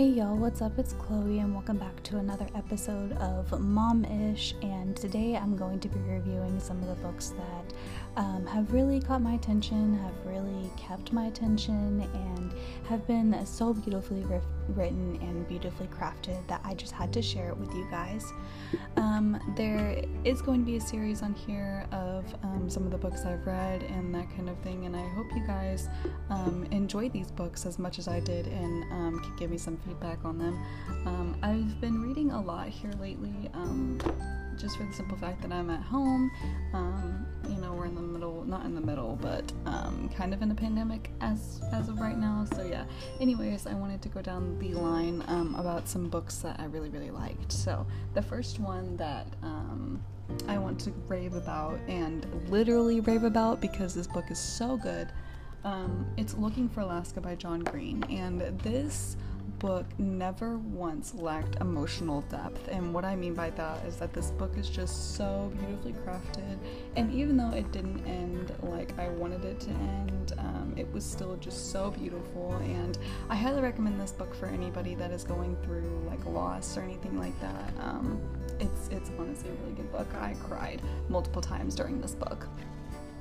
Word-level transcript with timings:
Hey 0.00 0.08
y'all, 0.08 0.34
what's 0.34 0.62
up? 0.62 0.78
It's 0.78 0.94
Chloe, 0.94 1.40
and 1.40 1.52
welcome 1.52 1.76
back 1.76 2.02
to 2.04 2.16
another 2.16 2.46
episode 2.54 3.12
of 3.18 3.60
Mom 3.60 4.06
Ish. 4.06 4.54
And 4.62 4.96
today 4.96 5.36
I'm 5.36 5.58
going 5.58 5.78
to 5.78 5.88
be 5.88 5.98
reviewing 5.98 6.58
some 6.58 6.78
of 6.78 6.88
the 6.88 6.94
books 7.06 7.34
that 7.36 7.74
um, 8.16 8.46
have 8.46 8.72
really 8.72 8.98
caught 8.98 9.20
my 9.20 9.34
attention, 9.34 9.98
have 9.98 10.14
really 10.24 10.70
kept 10.78 11.12
my 11.12 11.26
attention, 11.26 12.08
and 12.14 12.54
have 12.88 13.06
been 13.06 13.44
so 13.44 13.74
beautifully 13.74 14.22
ri- 14.22 14.40
written 14.70 15.18
and 15.20 15.46
beautifully 15.46 15.86
crafted 15.88 16.46
that 16.46 16.62
I 16.64 16.72
just 16.72 16.92
had 16.92 17.12
to 17.12 17.20
share 17.20 17.50
it 17.50 17.58
with 17.58 17.72
you 17.74 17.86
guys. 17.90 18.24
Um, 18.96 19.38
there 19.54 20.02
is 20.24 20.40
going 20.40 20.60
to 20.60 20.66
be 20.66 20.76
a 20.76 20.80
series 20.80 21.20
on 21.20 21.34
here 21.34 21.84
of 21.92 22.24
um, 22.42 22.70
some 22.70 22.84
of 22.84 22.90
the 22.90 22.98
books 22.98 23.26
I've 23.26 23.46
read 23.46 23.82
and 23.82 24.14
that 24.14 24.34
kind 24.34 24.48
of 24.48 24.56
thing, 24.60 24.86
and 24.86 24.96
I 24.96 25.06
hope 25.10 25.26
you 25.36 25.46
guys 25.46 25.90
um, 26.30 26.66
enjoy 26.70 27.10
these 27.10 27.30
books 27.30 27.66
as 27.66 27.78
much 27.78 27.98
as 27.98 28.08
I 28.08 28.20
did 28.20 28.46
and 28.46 28.84
um, 28.92 29.20
can 29.20 29.36
give 29.36 29.50
me 29.50 29.58
some 29.58 29.76
feedback 29.76 29.89
on 30.24 30.38
them. 30.38 30.58
Um, 31.06 31.36
I've 31.42 31.80
been 31.80 32.00
reading 32.00 32.30
a 32.30 32.40
lot 32.40 32.68
here 32.68 32.92
lately 33.00 33.50
just 34.60 34.76
for 34.76 34.84
the 34.84 34.92
simple 34.92 35.16
fact 35.16 35.40
that 35.42 35.52
I'm 35.52 35.70
at 35.70 35.80
home. 35.80 36.30
Um, 36.74 37.26
you 37.48 37.56
know, 37.56 37.72
we're 37.72 37.86
in 37.86 37.94
the 37.94 38.00
middle, 38.00 38.44
not 38.44 38.64
in 38.66 38.74
the 38.74 38.80
middle, 38.80 39.18
but 39.20 39.50
um, 39.64 40.10
kind 40.14 40.34
of 40.34 40.42
in 40.42 40.50
a 40.50 40.54
pandemic 40.54 41.10
as 41.20 41.62
as 41.72 41.88
of 41.88 41.98
right 41.98 42.18
now. 42.18 42.46
So 42.54 42.62
yeah. 42.62 42.84
Anyways, 43.20 43.66
I 43.66 43.74
wanted 43.74 44.02
to 44.02 44.08
go 44.08 44.20
down 44.20 44.58
the 44.58 44.74
line 44.74 45.24
um, 45.28 45.54
about 45.56 45.88
some 45.88 46.08
books 46.08 46.36
that 46.38 46.60
I 46.60 46.66
really 46.66 46.90
really 46.90 47.10
liked. 47.10 47.52
So 47.52 47.86
the 48.14 48.22
first 48.22 48.60
one 48.60 48.96
that 48.98 49.26
um, 49.42 50.02
I 50.46 50.58
want 50.58 50.78
to 50.80 50.90
rave 51.08 51.34
about 51.34 51.78
and 51.88 52.26
literally 52.48 53.00
rave 53.00 53.24
about 53.24 53.60
because 53.60 53.94
this 53.94 54.06
book 54.06 54.30
is 54.30 54.38
so 54.38 54.76
good. 54.76 55.08
Um, 55.64 56.06
it's 56.16 56.34
Looking 56.34 56.68
for 56.68 56.80
Alaska 56.80 57.20
by 57.20 57.34
John 57.34 57.60
Green, 57.60 58.02
and 58.04 58.40
this 58.60 59.16
book 59.60 59.86
never 59.98 60.56
once 60.56 61.14
lacked 61.14 61.56
emotional 61.60 62.22
depth. 62.22 62.66
And 62.68 62.92
what 62.92 63.04
I 63.04 63.14
mean 63.14 63.34
by 63.34 63.50
that 63.50 63.84
is 63.84 63.96
that 63.96 64.12
this 64.12 64.32
book 64.32 64.56
is 64.56 64.68
just 64.68 65.14
so 65.14 65.52
beautifully 65.56 65.94
crafted. 66.04 66.58
And 66.96 67.12
even 67.12 67.36
though 67.36 67.50
it 67.50 67.70
didn't 67.70 68.04
end 68.06 68.52
like 68.62 68.98
I 68.98 69.08
wanted 69.10 69.44
it 69.44 69.60
to 69.60 69.70
end, 69.70 70.32
um, 70.38 70.74
it 70.76 70.90
was 70.92 71.04
still 71.04 71.36
just 71.36 71.70
so 71.70 71.90
beautiful. 71.90 72.56
And 72.64 72.98
I 73.28 73.36
highly 73.36 73.60
recommend 73.60 74.00
this 74.00 74.12
book 74.12 74.34
for 74.34 74.46
anybody 74.46 74.94
that 74.96 75.12
is 75.12 75.22
going 75.22 75.56
through 75.62 76.02
like 76.08 76.24
loss 76.24 76.76
or 76.76 76.80
anything 76.80 77.18
like 77.18 77.38
that. 77.40 77.72
Um, 77.80 78.20
it's 78.58 78.88
it's 78.88 79.10
honestly 79.18 79.50
a 79.50 79.52
really 79.62 79.74
good 79.74 79.92
book. 79.92 80.08
I 80.20 80.34
cried 80.48 80.80
multiple 81.08 81.42
times 81.42 81.74
during 81.74 82.00
this 82.00 82.14
book. 82.14 82.48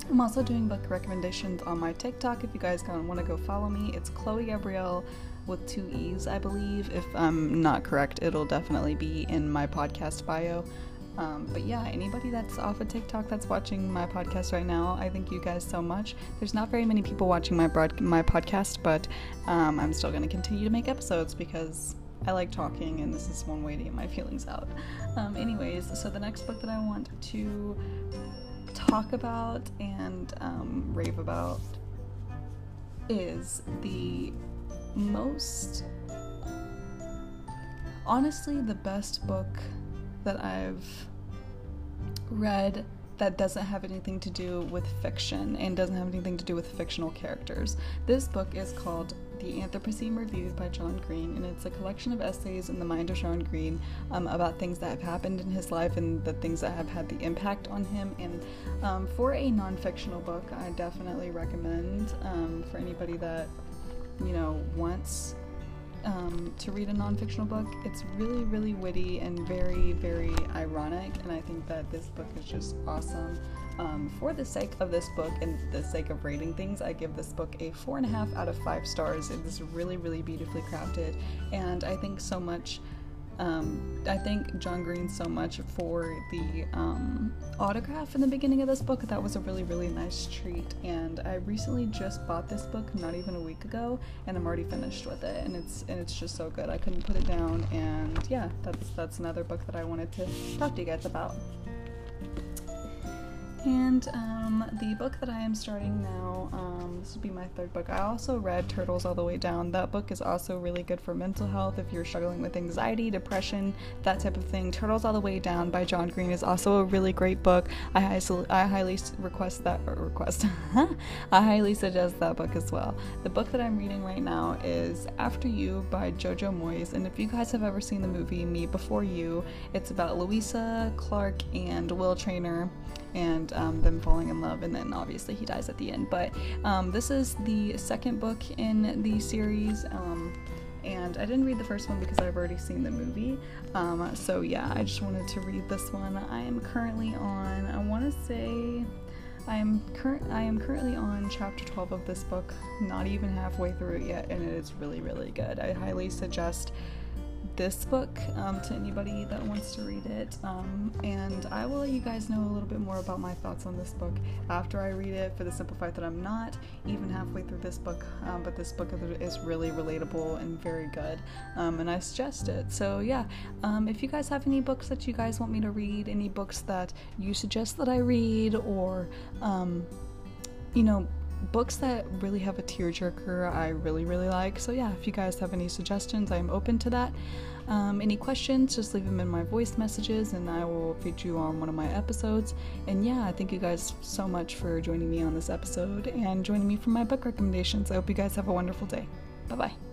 I'm 0.07 0.21
also 0.21 0.41
doing 0.41 0.67
book 0.67 0.89
recommendations 0.89 1.61
on 1.63 1.79
my 1.79 1.93
TikTok. 1.93 2.43
If 2.43 2.53
you 2.53 2.59
guys 2.59 2.83
want 2.87 3.19
to 3.19 3.25
go 3.25 3.37
follow 3.37 3.69
me, 3.69 3.91
it's 3.95 4.09
Chloe 4.09 4.45
Gabrielle 4.45 5.03
with 5.45 5.65
two 5.67 5.89
E's, 5.93 6.27
I 6.27 6.39
believe. 6.39 6.89
If 6.93 7.05
I'm 7.15 7.61
not 7.61 7.83
correct, 7.83 8.19
it'll 8.21 8.45
definitely 8.45 8.95
be 8.95 9.25
in 9.29 9.51
my 9.51 9.67
podcast 9.67 10.25
bio. 10.25 10.63
Um, 11.17 11.49
but 11.51 11.63
yeah, 11.63 11.85
anybody 11.85 12.29
that's 12.29 12.57
off 12.57 12.79
of 12.79 12.87
TikTok 12.87 13.27
that's 13.27 13.49
watching 13.49 13.91
my 13.91 14.05
podcast 14.05 14.53
right 14.53 14.65
now, 14.65 14.97
I 14.99 15.09
thank 15.09 15.31
you 15.31 15.41
guys 15.41 15.65
so 15.65 15.81
much. 15.81 16.15
There's 16.39 16.53
not 16.53 16.69
very 16.69 16.85
many 16.85 17.01
people 17.01 17.27
watching 17.27 17.57
my 17.57 17.67
broad 17.67 17.99
my 17.99 18.23
podcast, 18.23 18.77
but 18.81 19.07
um, 19.45 19.79
I'm 19.79 19.91
still 19.91 20.11
going 20.11 20.23
to 20.23 20.29
continue 20.29 20.63
to 20.63 20.69
make 20.69 20.87
episodes 20.87 21.35
because 21.35 21.95
I 22.25 22.31
like 22.31 22.51
talking, 22.51 23.01
and 23.01 23.13
this 23.13 23.29
is 23.29 23.45
one 23.45 23.63
way 23.63 23.75
to 23.75 23.83
get 23.83 23.93
my 23.93 24.07
feelings 24.07 24.47
out. 24.47 24.69
Um, 25.17 25.35
anyways, 25.35 25.99
so 25.99 26.09
the 26.09 26.19
next 26.19 26.43
book 26.43 26.61
that 26.61 26.69
I 26.69 26.79
want 26.79 27.09
to 27.21 27.77
talk 28.89 29.13
about 29.13 29.61
and 29.79 30.33
um, 30.41 30.89
rave 30.95 31.19
about 31.19 31.61
is 33.07 33.61
the 33.81 34.33
most 34.95 35.83
honestly 38.07 38.59
the 38.61 38.73
best 38.73 39.25
book 39.27 39.59
that 40.23 40.43
I've 40.43 41.07
read 42.31 42.83
that 43.19 43.37
doesn't 43.37 43.65
have 43.65 43.83
anything 43.83 44.19
to 44.21 44.29
do 44.29 44.61
with 44.71 44.87
fiction 45.01 45.55
and 45.57 45.77
doesn't 45.77 45.95
have 45.95 46.07
anything 46.07 46.37
to 46.37 46.45
do 46.45 46.55
with 46.55 46.67
fictional 46.71 47.11
characters. 47.11 47.77
This 48.05 48.27
book 48.27 48.55
is 48.55 48.71
called 48.73 49.13
The 49.39 49.61
Anthropocene 49.61 50.17
Reviewed 50.17 50.55
by 50.55 50.69
John 50.69 51.01
Green, 51.05 51.35
and 51.35 51.45
it's 51.45 51.65
a 51.65 51.69
collection 51.69 52.11
of 52.11 52.21
essays 52.21 52.69
in 52.69 52.79
the 52.79 52.85
mind 52.85 53.09
of 53.09 53.17
John 53.17 53.39
Green 53.39 53.79
um, 54.11 54.27
about 54.27 54.57
things 54.57 54.79
that 54.79 54.89
have 54.89 55.01
happened 55.01 55.41
in 55.41 55.51
his 55.51 55.71
life 55.71 55.97
and 55.97 56.23
the 56.25 56.33
things 56.33 56.61
that 56.61 56.71
have 56.71 56.89
had 56.89 57.07
the 57.07 57.19
impact 57.23 57.67
on 57.67 57.83
him. 57.85 58.15
And 58.19 58.43
um, 58.83 59.07
for 59.15 59.33
a 59.33 59.51
non 59.51 59.77
fictional 59.77 60.21
book, 60.21 60.45
I 60.53 60.71
definitely 60.71 61.29
recommend 61.29 62.13
um, 62.23 62.63
for 62.71 62.77
anybody 62.77 63.17
that, 63.17 63.47
you 64.19 64.31
know, 64.31 64.63
wants 64.75 65.35
um, 66.05 66.53
to 66.59 66.71
read 66.71 66.89
a 66.89 66.93
non-fictional 66.93 67.45
book. 67.45 67.67
It's 67.85 68.03
really, 68.17 68.43
really 68.43 68.73
witty 68.73 69.19
and 69.19 69.47
very, 69.47 69.93
very 69.93 70.33
ironic, 70.55 71.11
and 71.23 71.31
I 71.31 71.41
think 71.41 71.67
that 71.67 71.89
this 71.91 72.07
book 72.07 72.27
is 72.37 72.45
just 72.45 72.75
awesome. 72.87 73.39
Um, 73.77 74.11
for 74.19 74.33
the 74.33 74.43
sake 74.43 74.71
of 74.81 74.91
this 74.91 75.07
book 75.15 75.31
and 75.41 75.57
the 75.71 75.81
sake 75.83 76.09
of 76.09 76.25
rating 76.25 76.53
things, 76.53 76.81
I 76.81 76.91
give 76.91 77.15
this 77.15 77.31
book 77.31 77.55
a 77.61 77.71
four 77.71 77.97
and 77.97 78.05
a 78.05 78.09
half 78.09 78.33
out 78.35 78.49
of 78.49 78.57
five 78.59 78.85
stars. 78.85 79.29
It 79.29 79.45
is 79.45 79.61
really, 79.61 79.97
really 79.97 80.21
beautifully 80.21 80.61
crafted, 80.61 81.15
and 81.53 81.83
I 81.83 81.95
think 81.95 82.19
so 82.19 82.39
much 82.39 82.81
um, 83.39 84.03
I 84.05 84.17
thank 84.17 84.59
John 84.59 84.83
Green 84.83 85.07
so 85.07 85.23
much 85.23 85.61
for 85.77 86.21
the 86.29 86.65
um, 86.73 87.33
autograph 87.57 88.13
in 88.13 88.21
the 88.21 88.27
beginning 88.27 88.61
of 88.61 88.67
this 88.67 88.81
book. 88.81 89.01
That 89.03 89.21
was 89.21 89.37
a 89.37 89.39
really, 89.39 89.63
really 89.63 89.87
nice 89.87 90.27
treat. 90.27 90.73
And 90.83 91.21
I 91.21 91.35
recently 91.35 91.85
just 91.85 92.27
bought 92.27 92.49
this 92.49 92.63
book 92.63 92.93
not 92.95 93.15
even 93.15 93.35
a 93.35 93.39
week 93.39 93.63
ago, 93.63 93.97
and 94.27 94.35
I'm 94.35 94.45
already 94.45 94.65
finished 94.65 95.05
with 95.05 95.23
it. 95.23 95.45
And 95.45 95.55
it's 95.55 95.85
and 95.87 95.99
it's 95.99 96.19
just 96.19 96.35
so 96.35 96.49
good. 96.49 96.69
I 96.69 96.77
couldn't 96.77 97.05
put 97.05 97.15
it 97.15 97.25
down. 97.27 97.65
And 97.71 98.19
yeah, 98.29 98.49
that's 98.61 98.89
that's 98.89 99.19
another 99.19 99.45
book 99.45 99.65
that 99.67 99.75
I 99.75 99.85
wanted 99.85 100.11
to 100.13 100.27
talk 100.57 100.75
to 100.75 100.81
you 100.81 100.87
guys 100.87 101.05
about. 101.05 101.35
And 103.65 104.07
um, 104.13 104.65
the 104.79 104.95
book 104.95 105.17
that 105.19 105.27
I 105.29 105.41
am 105.41 105.53
starting 105.53 106.01
now, 106.01 106.49
um, 106.53 106.99
this 107.01 107.13
will 107.13 107.21
be 107.21 107.29
my 107.29 107.45
third 107.57 107.73
book. 107.73 107.89
I 107.89 107.99
also 107.99 108.37
read 108.37 108.69
Turtles 108.69 109.03
All 109.03 109.13
the 109.13 109.23
Way 109.23 109.35
Down. 109.35 109.69
That 109.71 109.91
book 109.91 110.11
is 110.11 110.21
also 110.21 110.57
really 110.57 110.81
good 110.81 111.01
for 111.01 111.13
mental 111.13 111.45
health 111.45 111.77
if 111.77 111.91
you're 111.91 112.05
struggling 112.05 112.41
with 112.41 112.55
anxiety, 112.55 113.11
depression, 113.11 113.73
that 114.03 114.21
type 114.21 114.37
of 114.37 114.45
thing. 114.45 114.71
Turtles 114.71 115.03
All 115.03 115.11
the 115.11 115.19
Way 115.19 115.39
Down 115.39 115.71
by 115.71 115.83
John 115.83 116.07
Green 116.07 116.31
is 116.31 116.41
also 116.41 116.77
a 116.77 116.85
really 116.85 117.11
great 117.11 117.43
book. 117.43 117.67
I, 117.95 118.21
I 118.49 118.65
highly 118.65 118.97
request 119.17 119.65
that 119.65 119.81
request. 119.85 120.45
I 121.31 121.41
highly 121.41 121.73
suggest 121.73 122.17
that 122.21 122.37
book 122.37 122.55
as 122.55 122.71
well. 122.71 122.95
The 123.23 123.29
book 123.29 123.51
that 123.51 123.59
I'm 123.59 123.77
reading 123.77 124.05
right 124.05 124.23
now 124.23 124.57
is 124.63 125.05
After 125.17 125.49
You 125.49 125.85
by 125.89 126.11
Jojo 126.13 126.57
Moyes. 126.57 126.93
And 126.93 127.05
if 127.05 127.19
you 127.19 127.27
guys 127.27 127.51
have 127.51 127.63
ever 127.63 127.81
seen 127.81 128.01
the 128.01 128.07
movie 128.07 128.45
Me 128.45 128.67
Before 128.67 129.03
You, 129.03 129.43
it's 129.73 129.91
about 129.91 130.17
Louisa 130.17 130.93
Clark 130.95 131.43
and 131.53 131.91
Will 131.91 132.15
Traynor 132.15 132.69
and 133.15 133.53
um, 133.53 133.81
them 133.81 133.99
falling 133.99 134.29
in 134.29 134.41
love, 134.41 134.63
and 134.63 134.73
then 134.73 134.93
obviously 134.93 135.35
he 135.35 135.45
dies 135.45 135.69
at 135.69 135.77
the 135.77 135.91
end. 135.91 136.09
But 136.09 136.31
um, 136.63 136.91
this 136.91 137.11
is 137.11 137.35
the 137.45 137.77
second 137.77 138.19
book 138.19 138.37
in 138.57 139.01
the 139.01 139.19
series. 139.19 139.85
Um, 139.85 140.33
and 140.83 141.17
I 141.17 141.25
didn't 141.25 141.45
read 141.45 141.57
the 141.57 141.63
first 141.63 141.89
one 141.89 141.99
because 141.99 142.19
I've 142.19 142.37
already 142.37 142.57
seen 142.57 142.83
the 142.83 142.91
movie. 142.91 143.37
Um, 143.73 144.15
so 144.15 144.41
yeah, 144.41 144.71
I 144.73 144.83
just 144.83 145.01
wanted 145.01 145.27
to 145.29 145.41
read 145.41 145.67
this 145.67 145.91
one. 145.91 146.15
I 146.17 146.41
am 146.41 146.61
currently 146.61 147.13
on. 147.15 147.65
I 147.67 147.77
want 147.83 148.11
to 148.11 148.25
say. 148.25 148.85
I 149.47 149.55
am 149.55 149.81
current. 149.93 150.23
I 150.31 150.41
am 150.41 150.59
currently 150.59 150.95
on 150.95 151.29
chapter 151.29 151.65
12 151.65 151.91
of 151.91 152.05
this 152.05 152.23
book, 152.23 152.53
not 152.81 153.07
even 153.07 153.29
halfway 153.29 153.71
through 153.71 153.95
it 153.95 154.03
yet, 154.03 154.27
and 154.29 154.43
it 154.43 154.53
is 154.53 154.73
really, 154.79 155.01
really 155.01 155.31
good. 155.31 155.59
I 155.59 155.73
highly 155.73 156.09
suggest 156.09 156.71
this 157.59 157.83
book 157.83 158.17
um, 158.37 158.61
to 158.61 158.73
anybody 158.73 159.25
that 159.25 159.43
wants 159.43 159.75
to 159.75 159.81
read 159.81 160.05
it. 160.05 160.37
Um, 160.45 160.93
and 161.03 161.45
I 161.51 161.65
will 161.65 161.79
let 161.79 161.89
you 161.89 161.99
guys 161.99 162.29
know 162.29 162.39
a 162.39 162.47
little 162.53 162.69
bit 162.69 162.79
more 162.79 162.99
about 162.99 163.19
my 163.19 163.33
thoughts 163.33 163.65
on 163.65 163.75
this 163.75 163.91
book 163.91 164.13
after 164.49 164.79
I 164.79 164.91
read 164.91 165.13
it 165.13 165.33
for 165.35 165.43
the 165.43 165.51
simple 165.51 165.75
fact 165.75 165.95
that 165.95 166.05
I'm 166.05 166.23
not 166.23 166.57
even 166.87 167.09
halfway 167.09 167.41
through 167.41 167.57
this 167.57 167.77
book. 167.77 168.05
Um, 168.25 168.43
but 168.43 168.55
this 168.55 168.71
book 168.71 168.87
is 169.19 169.39
really 169.39 169.71
relatable 169.71 170.39
and 170.39 170.57
very 170.57 170.87
good. 170.87 171.19
Um, 171.57 171.81
and 171.81 171.91
I 171.91 171.99
suggest 171.99 172.47
it. 172.47 172.71
So, 172.71 172.99
yeah, 172.99 173.25
um, 173.61 173.89
if 173.89 174.01
you 174.01 174.07
guys 174.07 174.29
have 174.29 174.47
any 174.47 174.61
books 174.61 174.87
that 174.87 175.05
you 175.05 175.11
guys 175.11 175.41
want 175.41 175.51
me 175.51 175.59
to 175.59 175.71
read, 175.71 176.07
any 176.07 176.29
books 176.29 176.61
that 176.61 176.93
you 177.17 177.33
suggest 177.33 177.75
that 177.75 177.89
I 177.89 177.97
read, 177.97 178.55
or, 178.55 179.09
um, 179.41 179.85
you 180.73 180.83
know, 180.83 181.05
books 181.51 181.77
that 181.77 182.05
really 182.19 182.39
have 182.39 182.59
a 182.59 182.63
tearjerker 182.63 183.53
I 183.53 183.69
really, 183.69 184.05
really 184.05 184.29
like. 184.29 184.59
So, 184.59 184.71
yeah, 184.71 184.91
if 184.99 185.07
you 185.07 185.13
guys 185.13 185.39
have 185.39 185.53
any 185.53 185.67
suggestions, 185.67 186.31
I'm 186.31 186.49
open 186.49 186.79
to 186.79 186.89
that. 186.91 187.11
Um, 187.67 188.01
any 188.01 188.15
questions, 188.15 188.75
just 188.75 188.95
leave 188.95 189.05
them 189.05 189.19
in 189.19 189.27
my 189.27 189.43
voice 189.43 189.77
messages 189.77 190.33
and 190.33 190.49
I 190.49 190.65
will 190.65 190.95
feature 191.01 191.27
you 191.27 191.37
on 191.37 191.59
one 191.59 191.69
of 191.69 191.75
my 191.75 191.87
episodes. 191.89 192.55
And 192.87 193.05
yeah, 193.05 193.23
I 193.25 193.31
thank 193.31 193.51
you 193.51 193.59
guys 193.59 193.93
so 194.01 194.27
much 194.27 194.55
for 194.55 194.81
joining 194.81 195.09
me 195.09 195.21
on 195.21 195.35
this 195.35 195.51
episode 195.51 196.07
and 196.07 196.43
joining 196.43 196.67
me 196.67 196.77
for 196.77 196.89
my 196.89 197.03
book 197.03 197.25
recommendations. 197.25 197.91
I 197.91 197.95
hope 197.95 198.09
you 198.09 198.15
guys 198.15 198.35
have 198.35 198.47
a 198.47 198.53
wonderful 198.53 198.87
day. 198.87 199.07
Bye 199.47 199.55
bye. 199.55 199.88